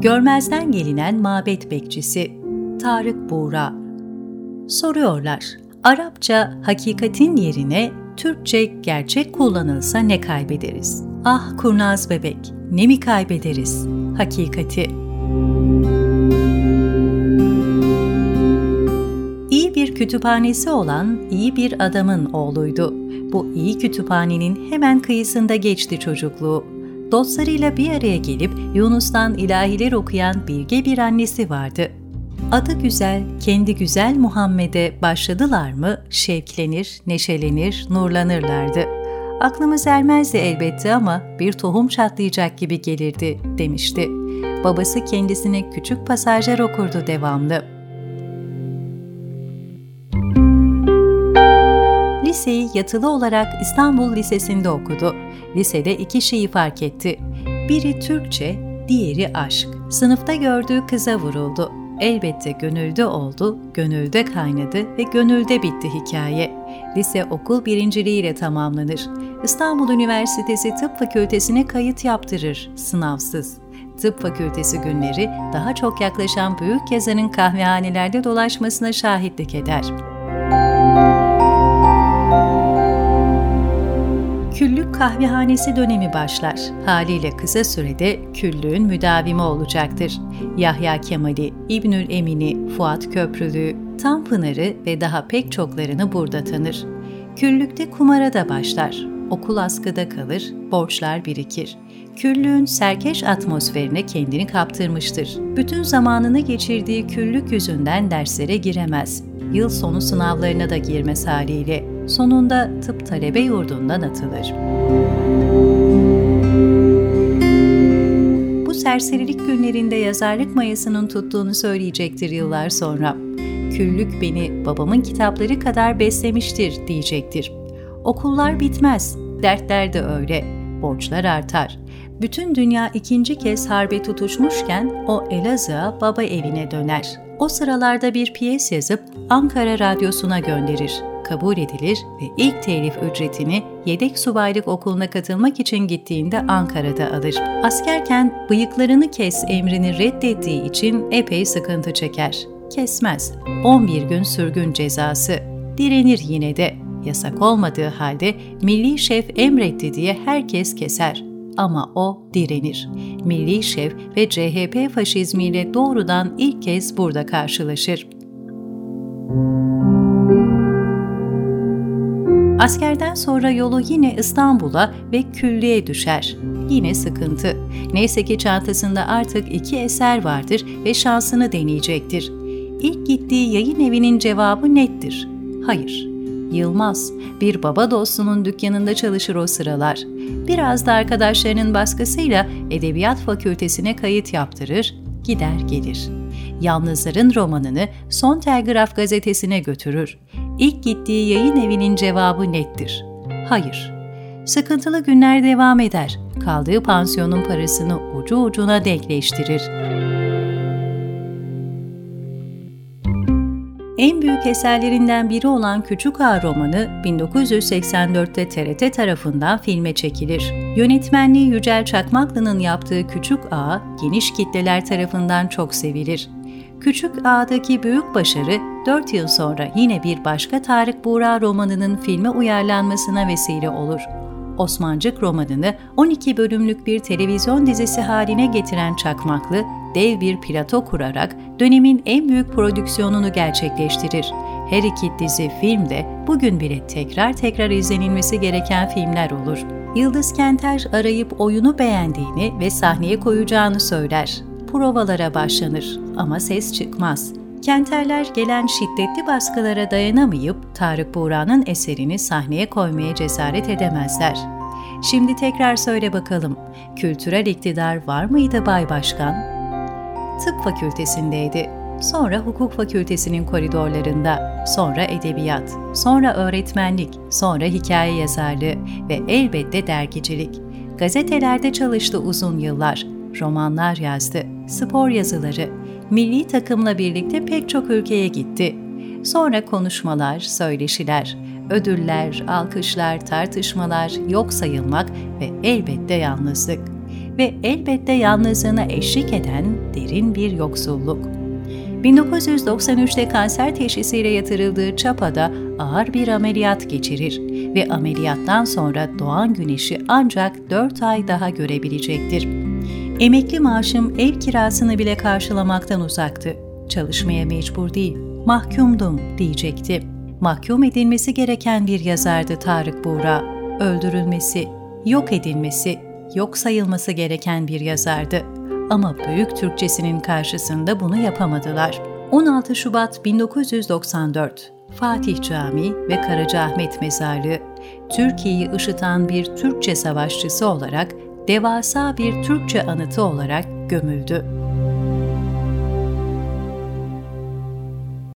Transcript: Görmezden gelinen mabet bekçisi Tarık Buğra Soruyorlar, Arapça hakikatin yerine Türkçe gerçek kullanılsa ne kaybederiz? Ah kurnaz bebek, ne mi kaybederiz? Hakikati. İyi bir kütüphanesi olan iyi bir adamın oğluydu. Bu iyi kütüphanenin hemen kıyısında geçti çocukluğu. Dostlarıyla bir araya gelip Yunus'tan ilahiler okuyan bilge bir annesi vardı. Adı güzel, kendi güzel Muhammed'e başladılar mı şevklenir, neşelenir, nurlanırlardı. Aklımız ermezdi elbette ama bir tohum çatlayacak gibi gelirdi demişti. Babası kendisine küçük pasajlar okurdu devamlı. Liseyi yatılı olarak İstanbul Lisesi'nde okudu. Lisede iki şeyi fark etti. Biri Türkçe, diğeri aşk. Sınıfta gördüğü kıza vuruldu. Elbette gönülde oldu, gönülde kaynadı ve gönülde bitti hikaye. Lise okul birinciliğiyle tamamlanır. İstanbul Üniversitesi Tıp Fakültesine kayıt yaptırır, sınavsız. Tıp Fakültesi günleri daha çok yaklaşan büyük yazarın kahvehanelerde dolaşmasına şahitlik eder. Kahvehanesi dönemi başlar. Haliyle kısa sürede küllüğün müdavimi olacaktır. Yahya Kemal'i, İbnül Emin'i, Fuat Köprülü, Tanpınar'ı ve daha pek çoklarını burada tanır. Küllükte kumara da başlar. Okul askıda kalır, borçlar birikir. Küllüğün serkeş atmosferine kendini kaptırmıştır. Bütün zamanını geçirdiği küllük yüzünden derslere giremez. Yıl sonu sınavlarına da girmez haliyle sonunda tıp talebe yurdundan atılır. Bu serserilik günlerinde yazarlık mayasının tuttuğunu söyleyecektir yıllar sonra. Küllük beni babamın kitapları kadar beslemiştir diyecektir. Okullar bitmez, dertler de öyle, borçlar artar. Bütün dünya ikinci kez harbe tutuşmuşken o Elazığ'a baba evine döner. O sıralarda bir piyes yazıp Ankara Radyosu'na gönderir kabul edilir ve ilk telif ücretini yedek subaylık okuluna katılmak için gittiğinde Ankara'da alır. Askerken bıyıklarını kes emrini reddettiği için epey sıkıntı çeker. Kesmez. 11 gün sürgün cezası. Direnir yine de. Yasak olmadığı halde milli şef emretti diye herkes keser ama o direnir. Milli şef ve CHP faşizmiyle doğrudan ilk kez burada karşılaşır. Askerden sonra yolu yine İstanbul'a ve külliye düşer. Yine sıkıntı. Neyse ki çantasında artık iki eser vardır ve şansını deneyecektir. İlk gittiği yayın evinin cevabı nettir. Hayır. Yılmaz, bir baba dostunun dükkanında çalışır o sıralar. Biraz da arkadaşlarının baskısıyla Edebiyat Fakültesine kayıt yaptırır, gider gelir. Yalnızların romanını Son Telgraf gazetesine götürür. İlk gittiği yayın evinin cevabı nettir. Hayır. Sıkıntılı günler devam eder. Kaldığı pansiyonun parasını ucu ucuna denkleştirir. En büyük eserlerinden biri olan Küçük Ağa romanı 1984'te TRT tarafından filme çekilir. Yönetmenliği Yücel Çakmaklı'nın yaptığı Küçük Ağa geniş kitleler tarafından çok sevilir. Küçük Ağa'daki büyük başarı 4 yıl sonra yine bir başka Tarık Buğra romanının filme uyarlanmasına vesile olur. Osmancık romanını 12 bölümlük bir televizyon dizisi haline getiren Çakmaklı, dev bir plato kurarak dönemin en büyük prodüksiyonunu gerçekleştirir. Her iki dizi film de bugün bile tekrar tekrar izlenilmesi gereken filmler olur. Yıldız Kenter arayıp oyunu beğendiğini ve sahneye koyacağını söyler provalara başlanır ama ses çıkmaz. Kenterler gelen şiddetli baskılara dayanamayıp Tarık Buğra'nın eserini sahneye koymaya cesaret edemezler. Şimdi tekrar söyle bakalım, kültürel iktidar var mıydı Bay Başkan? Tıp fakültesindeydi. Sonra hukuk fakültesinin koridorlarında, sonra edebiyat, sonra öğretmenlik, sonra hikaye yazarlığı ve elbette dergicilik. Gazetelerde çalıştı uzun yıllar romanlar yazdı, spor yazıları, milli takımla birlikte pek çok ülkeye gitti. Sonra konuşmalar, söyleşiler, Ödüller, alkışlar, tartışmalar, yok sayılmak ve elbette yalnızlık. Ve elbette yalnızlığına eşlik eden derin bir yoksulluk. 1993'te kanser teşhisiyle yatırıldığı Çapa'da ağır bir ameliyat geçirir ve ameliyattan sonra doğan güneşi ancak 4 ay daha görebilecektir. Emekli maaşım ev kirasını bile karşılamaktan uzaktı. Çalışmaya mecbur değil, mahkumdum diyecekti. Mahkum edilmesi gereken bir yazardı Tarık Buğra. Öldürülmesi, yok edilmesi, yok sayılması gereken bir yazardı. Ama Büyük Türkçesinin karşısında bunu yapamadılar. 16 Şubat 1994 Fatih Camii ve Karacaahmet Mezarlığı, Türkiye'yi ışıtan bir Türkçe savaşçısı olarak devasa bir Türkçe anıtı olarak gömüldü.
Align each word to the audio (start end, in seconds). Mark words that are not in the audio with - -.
Görmezden 0.00 0.72
gelinen 0.72 1.20
mabet 1.20 1.70
bekçisi 1.70 2.32
Tarık 2.82 3.30
Buğra 3.30 3.72
Soruyorlar, 4.68 5.44
Arapça 5.84 6.54
hakikatin 6.62 7.36
yerine 7.36 7.90
Türkçe 8.16 8.64
gerçek 8.64 9.34
kullanılsa 9.34 9.98
ne 9.98 10.20
kaybederiz? 10.20 11.04
Ah 11.24 11.56
kurnaz 11.56 12.10
bebek, 12.10 12.52
ne 12.70 12.86
mi 12.86 13.00
kaybederiz? 13.00 13.86
Hakikati. 14.16 14.90
İyi 19.50 19.74
bir 19.74 19.94
kütüphanesi 19.94 20.70
olan 20.70 21.18
iyi 21.30 21.56
bir 21.56 21.86
adamın 21.86 22.24
oğluydu. 22.24 22.99
Bu 23.32 23.46
iyi 23.54 23.78
kütüphanenin 23.78 24.70
hemen 24.72 25.00
kıyısında 25.00 25.56
geçti 25.56 26.00
çocukluğu. 26.00 26.64
Dostlarıyla 27.12 27.76
bir 27.76 27.90
araya 27.90 28.16
gelip 28.16 28.50
Yunus'tan 28.74 29.34
ilahiler 29.34 29.92
okuyan 29.92 30.34
bilge 30.48 30.84
bir 30.84 30.98
annesi 30.98 31.50
vardı. 31.50 31.90
Adı 32.52 32.72
güzel, 32.72 33.22
kendi 33.40 33.74
güzel 33.74 34.16
Muhammed'e 34.16 34.94
başladılar 35.02 35.72
mı 35.72 35.98
şevklenir, 36.10 37.00
neşelenir, 37.06 37.86
nurlanırlardı. 37.90 38.80
Aklımız 39.40 39.86
ermezdi 39.86 40.36
elbette 40.36 40.94
ama 40.94 41.22
bir 41.38 41.52
tohum 41.52 41.88
çatlayacak 41.88 42.58
gibi 42.58 42.80
gelirdi 42.80 43.38
demişti. 43.58 44.08
Babası 44.64 45.04
kendisine 45.04 45.70
küçük 45.70 46.06
pasajlar 46.06 46.58
okurdu 46.58 47.06
devamlı. 47.06 47.79
Liseyi 52.30 52.70
yatılı 52.74 53.10
olarak 53.10 53.62
İstanbul 53.62 54.16
Lisesi'nde 54.16 54.70
okudu. 54.70 55.14
Lisede 55.56 55.96
iki 55.96 56.22
şeyi 56.22 56.48
fark 56.48 56.82
etti. 56.82 57.20
Biri 57.68 58.00
Türkçe, 58.00 58.58
diğeri 58.88 59.30
aşk. 59.34 59.68
Sınıfta 59.90 60.34
gördüğü 60.34 60.86
kıza 60.86 61.16
vuruldu. 61.16 61.72
Elbette 62.00 62.50
gönülde 62.50 63.06
oldu, 63.06 63.58
gönülde 63.74 64.24
kaynadı 64.24 64.96
ve 64.98 65.02
gönülde 65.02 65.62
bitti 65.62 65.88
hikaye. 65.94 66.52
Lise 66.96 67.24
okul 67.24 67.64
birinciliğiyle 67.64 68.34
tamamlanır. 68.34 69.08
İstanbul 69.44 69.88
Üniversitesi 69.88 70.74
Tıp 70.74 70.98
Fakültesine 70.98 71.66
kayıt 71.66 72.04
yaptırır, 72.04 72.70
sınavsız. 72.76 73.58
Tıp 74.00 74.22
Fakültesi 74.22 74.78
günleri 74.78 75.30
daha 75.52 75.74
çok 75.74 76.00
yaklaşan 76.00 76.58
büyük 76.58 76.92
yazarın 76.92 77.28
kahvehanelerde 77.28 78.24
dolaşmasına 78.24 78.92
şahitlik 78.92 79.54
eder. 79.54 79.84
Kahvehanesi 85.00 85.76
dönemi 85.76 86.12
başlar. 86.12 86.60
Haliyle 86.86 87.30
kısa 87.30 87.64
sürede 87.64 88.20
küllüğün 88.34 88.82
müdavimi 88.82 89.42
olacaktır. 89.42 90.20
Yahya 90.56 91.00
Kemal'i, 91.00 91.52
İbnül 91.68 92.06
Emin'i, 92.10 92.68
Fuat 92.68 93.10
Köprülü, 93.10 93.76
Tanpınar'ı 94.02 94.74
ve 94.86 95.00
daha 95.00 95.26
pek 95.26 95.52
çoklarını 95.52 96.12
burada 96.12 96.44
tanır. 96.44 96.84
Küllükte 97.36 97.90
kumara 97.90 98.32
da 98.32 98.48
başlar. 98.48 99.06
Okul 99.30 99.56
askıda 99.56 100.08
kalır, 100.08 100.52
borçlar 100.70 101.24
birikir. 101.24 101.76
Küllüğün 102.16 102.64
serkeş 102.64 103.24
atmosferine 103.24 104.06
kendini 104.06 104.46
kaptırmıştır. 104.46 105.38
Bütün 105.56 105.82
zamanını 105.82 106.40
geçirdiği 106.40 107.06
küllük 107.06 107.52
yüzünden 107.52 108.10
derslere 108.10 108.56
giremez. 108.56 109.24
Yıl 109.52 109.68
sonu 109.68 110.00
sınavlarına 110.00 110.70
da 110.70 110.76
girmez 110.76 111.26
haliyle 111.26 111.89
sonunda 112.10 112.70
tıp 112.80 113.06
talebe 113.06 113.40
yurdundan 113.40 114.02
atılır. 114.02 114.54
Bu 118.66 118.74
serserilik 118.74 119.46
günlerinde 119.46 119.96
yazarlık 119.96 120.56
mayasının 120.56 121.08
tuttuğunu 121.08 121.54
söyleyecektir 121.54 122.30
yıllar 122.30 122.70
sonra. 122.70 123.16
Küllük 123.76 124.22
beni 124.22 124.66
babamın 124.66 125.00
kitapları 125.00 125.60
kadar 125.60 125.98
beslemiştir 125.98 126.86
diyecektir. 126.86 127.52
Okullar 128.04 128.60
bitmez, 128.60 129.16
dertler 129.42 129.92
de 129.92 130.02
öyle, 130.02 130.44
borçlar 130.82 131.24
artar. 131.24 131.78
Bütün 132.20 132.54
dünya 132.54 132.90
ikinci 132.94 133.38
kez 133.38 133.70
harbe 133.70 134.02
tutuşmuşken 134.02 135.04
o 135.08 135.24
Elazığ'a 135.30 135.98
baba 136.00 136.22
evine 136.22 136.70
döner. 136.70 137.20
O 137.38 137.48
sıralarda 137.48 138.14
bir 138.14 138.32
piyes 138.32 138.72
yazıp 138.72 139.00
Ankara 139.30 139.78
Radyosu'na 139.78 140.38
gönderir 140.38 141.09
kabul 141.30 141.56
edilir 141.56 141.98
ve 142.20 142.24
ilk 142.36 142.62
telif 142.62 142.94
ücretini 143.10 143.62
yedek 143.86 144.18
subaylık 144.18 144.68
okuluna 144.68 145.10
katılmak 145.10 145.60
için 145.60 145.78
gittiğinde 145.78 146.40
Ankara'da 146.40 147.12
alır. 147.12 147.34
Askerken 147.64 148.46
bıyıklarını 148.50 149.10
kes 149.10 149.44
emrini 149.48 149.98
reddettiği 149.98 150.64
için 150.64 151.10
epey 151.10 151.46
sıkıntı 151.46 151.92
çeker. 151.92 152.38
Kesmez. 152.74 153.32
11 153.64 154.02
gün 154.02 154.22
sürgün 154.22 154.72
cezası. 154.72 155.32
Direnir 155.78 156.20
yine 156.28 156.56
de. 156.56 156.74
Yasak 157.04 157.42
olmadığı 157.42 157.88
halde 157.88 158.34
milli 158.62 158.98
şef 158.98 159.38
emretti 159.38 159.94
diye 159.94 160.16
herkes 160.24 160.74
keser 160.74 161.24
ama 161.56 161.90
o 161.94 162.22
direnir. 162.34 162.88
Milli 163.24 163.62
şef 163.62 163.94
ve 164.16 164.28
CHP 164.28 164.94
faşizmiyle 164.94 165.74
doğrudan 165.74 166.34
ilk 166.38 166.62
kez 166.62 166.96
burada 166.96 167.26
karşılaşır. 167.26 168.06
Askerden 172.60 173.14
sonra 173.14 173.50
yolu 173.50 173.80
yine 173.80 174.16
İstanbul'a 174.18 174.94
ve 175.12 175.22
külliye 175.22 175.86
düşer. 175.86 176.36
Yine 176.68 176.94
sıkıntı. 176.94 177.56
Neyse 177.92 178.24
ki 178.24 178.38
çantasında 178.38 179.06
artık 179.06 179.54
iki 179.54 179.76
eser 179.76 180.24
vardır 180.24 180.64
ve 180.84 180.94
şansını 180.94 181.52
deneyecektir. 181.52 182.32
İlk 182.80 183.06
gittiği 183.06 183.52
yayın 183.52 183.80
evinin 183.80 184.18
cevabı 184.18 184.74
nettir. 184.74 185.28
Hayır. 185.66 186.08
Yılmaz, 186.52 187.12
bir 187.40 187.62
baba 187.62 187.90
dostunun 187.90 188.44
dükkanında 188.44 188.94
çalışır 188.94 189.34
o 189.34 189.46
sıralar. 189.46 189.98
Biraz 190.48 190.86
da 190.86 190.92
arkadaşlarının 190.92 191.74
baskısıyla 191.74 192.46
Edebiyat 192.70 193.18
Fakültesine 193.18 193.96
kayıt 193.96 194.32
yaptırır, 194.32 194.94
gider 195.24 195.60
gelir. 195.68 196.08
Yalnızların 196.60 197.34
romanını 197.34 197.88
Son 198.10 198.40
Telgraf 198.40 198.96
gazetesine 198.96 199.60
götürür. 199.60 200.18
İlk 200.60 200.82
gittiği 200.82 201.28
yayın 201.28 201.56
evinin 201.56 201.96
cevabı 201.96 202.52
nettir. 202.52 203.04
Hayır. 203.48 203.92
Sıkıntılı 204.46 205.04
günler 205.04 205.42
devam 205.42 205.80
eder. 205.80 206.18
Kaldığı 206.44 206.82
pansiyonun 206.82 207.44
parasını 207.44 207.98
ucu 208.16 208.36
ucuna 208.36 208.84
denkleştirir. 208.84 209.62
En 214.00 214.22
büyük 214.22 214.46
eserlerinden 214.46 215.30
biri 215.30 215.48
olan 215.48 215.82
Küçük 215.82 216.20
Ağa 216.20 216.42
romanı 216.42 217.02
1984'te 217.04 218.48
TRT 218.48 218.94
tarafından 218.94 219.58
filme 219.58 219.94
çekilir. 219.94 220.52
Yönetmenliği 220.76 221.48
Yücel 221.48 221.84
Çakmaklı'nın 221.84 222.58
yaptığı 222.58 223.06
Küçük 223.06 223.40
Ağa 223.50 223.82
geniş 224.02 224.32
kitleler 224.32 224.86
tarafından 224.86 225.48
çok 225.48 225.74
sevilir. 225.74 226.30
Küçük 226.80 227.26
Ağa'daki 227.26 227.82
büyük 227.82 228.14
başarı 228.14 228.60
4 228.86 229.14
yıl 229.14 229.26
sonra 229.26 229.68
yine 229.76 230.02
bir 230.02 230.24
başka 230.24 230.62
Tarık 230.62 231.04
Buğra 231.04 231.40
romanının 231.40 231.96
filme 231.96 232.30
uyarlanmasına 232.30 233.28
vesile 233.28 233.70
olur. 233.70 234.00
Osmancık 234.58 235.22
romanını 235.22 235.74
12 235.96 236.36
bölümlük 236.36 236.86
bir 236.86 236.98
televizyon 236.98 237.66
dizisi 237.66 238.00
haline 238.00 238.46
getiren 238.46 238.96
Çakmaklı, 238.96 239.64
dev 239.94 240.20
bir 240.20 240.40
plato 240.40 240.84
kurarak 240.84 241.36
dönemin 241.58 242.02
en 242.06 242.28
büyük 242.28 242.52
prodüksiyonunu 242.52 243.32
gerçekleştirir. 243.32 244.32
Her 244.70 244.82
iki 244.82 245.12
dizi 245.18 245.50
film 245.60 245.90
de 245.90 246.06
bugün 246.26 246.60
bile 246.60 246.86
tekrar 246.86 247.32
tekrar 247.32 247.70
izlenilmesi 247.70 248.40
gereken 248.40 248.88
filmler 248.88 249.30
olur. 249.30 249.58
Yıldız 249.96 250.32
Kenter 250.32 250.86
arayıp 250.92 251.40
oyunu 251.40 251.78
beğendiğini 251.78 252.52
ve 252.60 252.70
sahneye 252.70 253.20
koyacağını 253.20 253.80
söyler 253.80 254.42
provalara 254.72 255.34
başlanır 255.34 255.98
ama 256.16 256.40
ses 256.40 256.72
çıkmaz. 256.72 257.32
Kenterler 257.62 258.26
gelen 258.34 258.66
şiddetli 258.66 259.26
baskılara 259.26 259.90
dayanamayıp 259.90 260.74
Tarık 260.74 261.14
Buğra'nın 261.14 261.64
eserini 261.66 262.18
sahneye 262.18 262.70
koymaya 262.70 263.14
cesaret 263.14 263.68
edemezler. 263.68 264.38
Şimdi 265.10 265.36
tekrar 265.36 265.76
söyle 265.76 266.12
bakalım, 266.12 266.56
kültürel 266.96 267.46
iktidar 267.46 268.06
var 268.06 268.24
mıydı 268.24 268.66
Bay 268.66 268.88
Başkan? 268.88 269.59
Tıp 270.44 270.64
fakültesindeydi. 270.64 271.70
Sonra 272.00 272.38
hukuk 272.38 272.72
fakültesinin 272.72 273.46
koridorlarında, 273.46 274.64
sonra 274.66 275.04
edebiyat, 275.04 275.76
sonra 275.94 276.34
öğretmenlik, 276.34 277.14
sonra 277.30 277.64
hikaye 277.64 278.14
yazarlığı 278.14 278.74
ve 279.08 279.20
elbette 279.28 279.86
dergicilik. 279.86 280.60
Gazetelerde 280.98 281.72
çalıştı 281.72 282.18
uzun 282.18 282.58
yıllar 282.58 283.06
romanlar 283.40 283.96
yazdı, 283.96 284.42
spor 284.68 285.08
yazıları, 285.08 285.70
milli 286.10 286.46
takımla 286.46 286.98
birlikte 286.98 287.44
pek 287.44 287.68
çok 287.68 287.90
ülkeye 287.90 288.28
gitti. 288.28 288.76
Sonra 289.24 289.64
konuşmalar, 289.64 290.40
söyleşiler, 290.40 291.36
Ödüller, 291.70 292.44
alkışlar, 292.48 293.26
tartışmalar, 293.26 294.12
yok 294.28 294.52
sayılmak 294.52 295.10
ve 295.40 295.68
elbette 295.68 296.14
yalnızlık. 296.14 296.99
Ve 297.40 297.54
elbette 297.62 298.12
yalnızlığına 298.12 298.84
eşlik 298.84 299.32
eden 299.32 299.64
derin 299.94 300.34
bir 300.34 300.52
yoksulluk. 300.52 301.26
1993'te 302.02 303.28
kanser 303.28 303.76
teşhisiyle 303.76 304.28
yatırıldığı 304.28 304.96
Çapa'da 304.96 305.52
ağır 305.78 306.12
bir 306.12 306.28
ameliyat 306.28 306.90
geçirir 306.90 307.40
ve 307.74 307.88
ameliyattan 307.90 308.64
sonra 308.64 309.08
doğan 309.18 309.54
güneşi 309.54 310.00
ancak 310.08 310.70
4 310.70 311.02
ay 311.02 311.28
daha 311.28 311.50
görebilecektir. 311.50 312.48
Emekli 313.20 313.60
maaşım 313.60 314.14
ev 314.18 314.40
kirasını 314.40 314.98
bile 314.98 315.16
karşılamaktan 315.16 316.00
uzaktı. 316.00 316.56
Çalışmaya 316.88 317.46
mecbur 317.46 317.94
değil, 317.94 318.16
mahkumdum 318.46 319.20
diyecekti. 319.38 320.02
Mahkum 320.40 320.84
edilmesi 320.84 321.34
gereken 321.34 321.86
bir 321.86 322.00
yazardı 322.00 322.56
Tarık 322.56 323.04
Buğra. 323.04 323.44
Öldürülmesi, 323.80 324.68
yok 325.06 325.32
edilmesi, 325.32 326.09
yok 326.34 326.58
sayılması 326.58 327.12
gereken 327.12 327.68
bir 327.68 327.80
yazardı. 327.80 328.42
Ama 328.90 329.16
Büyük 329.28 329.56
Türkçesinin 329.56 330.20
karşısında 330.20 331.00
bunu 331.00 331.16
yapamadılar. 331.16 332.02
16 332.30 332.76
Şubat 332.76 333.24
1994 333.24 334.72
Fatih 334.94 335.42
Camii 335.42 335.94
ve 336.08 336.20
Karacaahmet 336.20 337.00
Mezarlığı, 337.00 337.58
Türkiye'yi 338.16 338.70
ışıtan 338.70 339.28
bir 339.28 339.44
Türkçe 339.44 339.96
savaşçısı 339.96 340.66
olarak 340.68 341.14
devasa 341.48 342.16
bir 342.16 342.42
Türkçe 342.42 342.82
anıtı 342.82 343.22
olarak 343.22 343.64
gömüldü. 343.88 344.44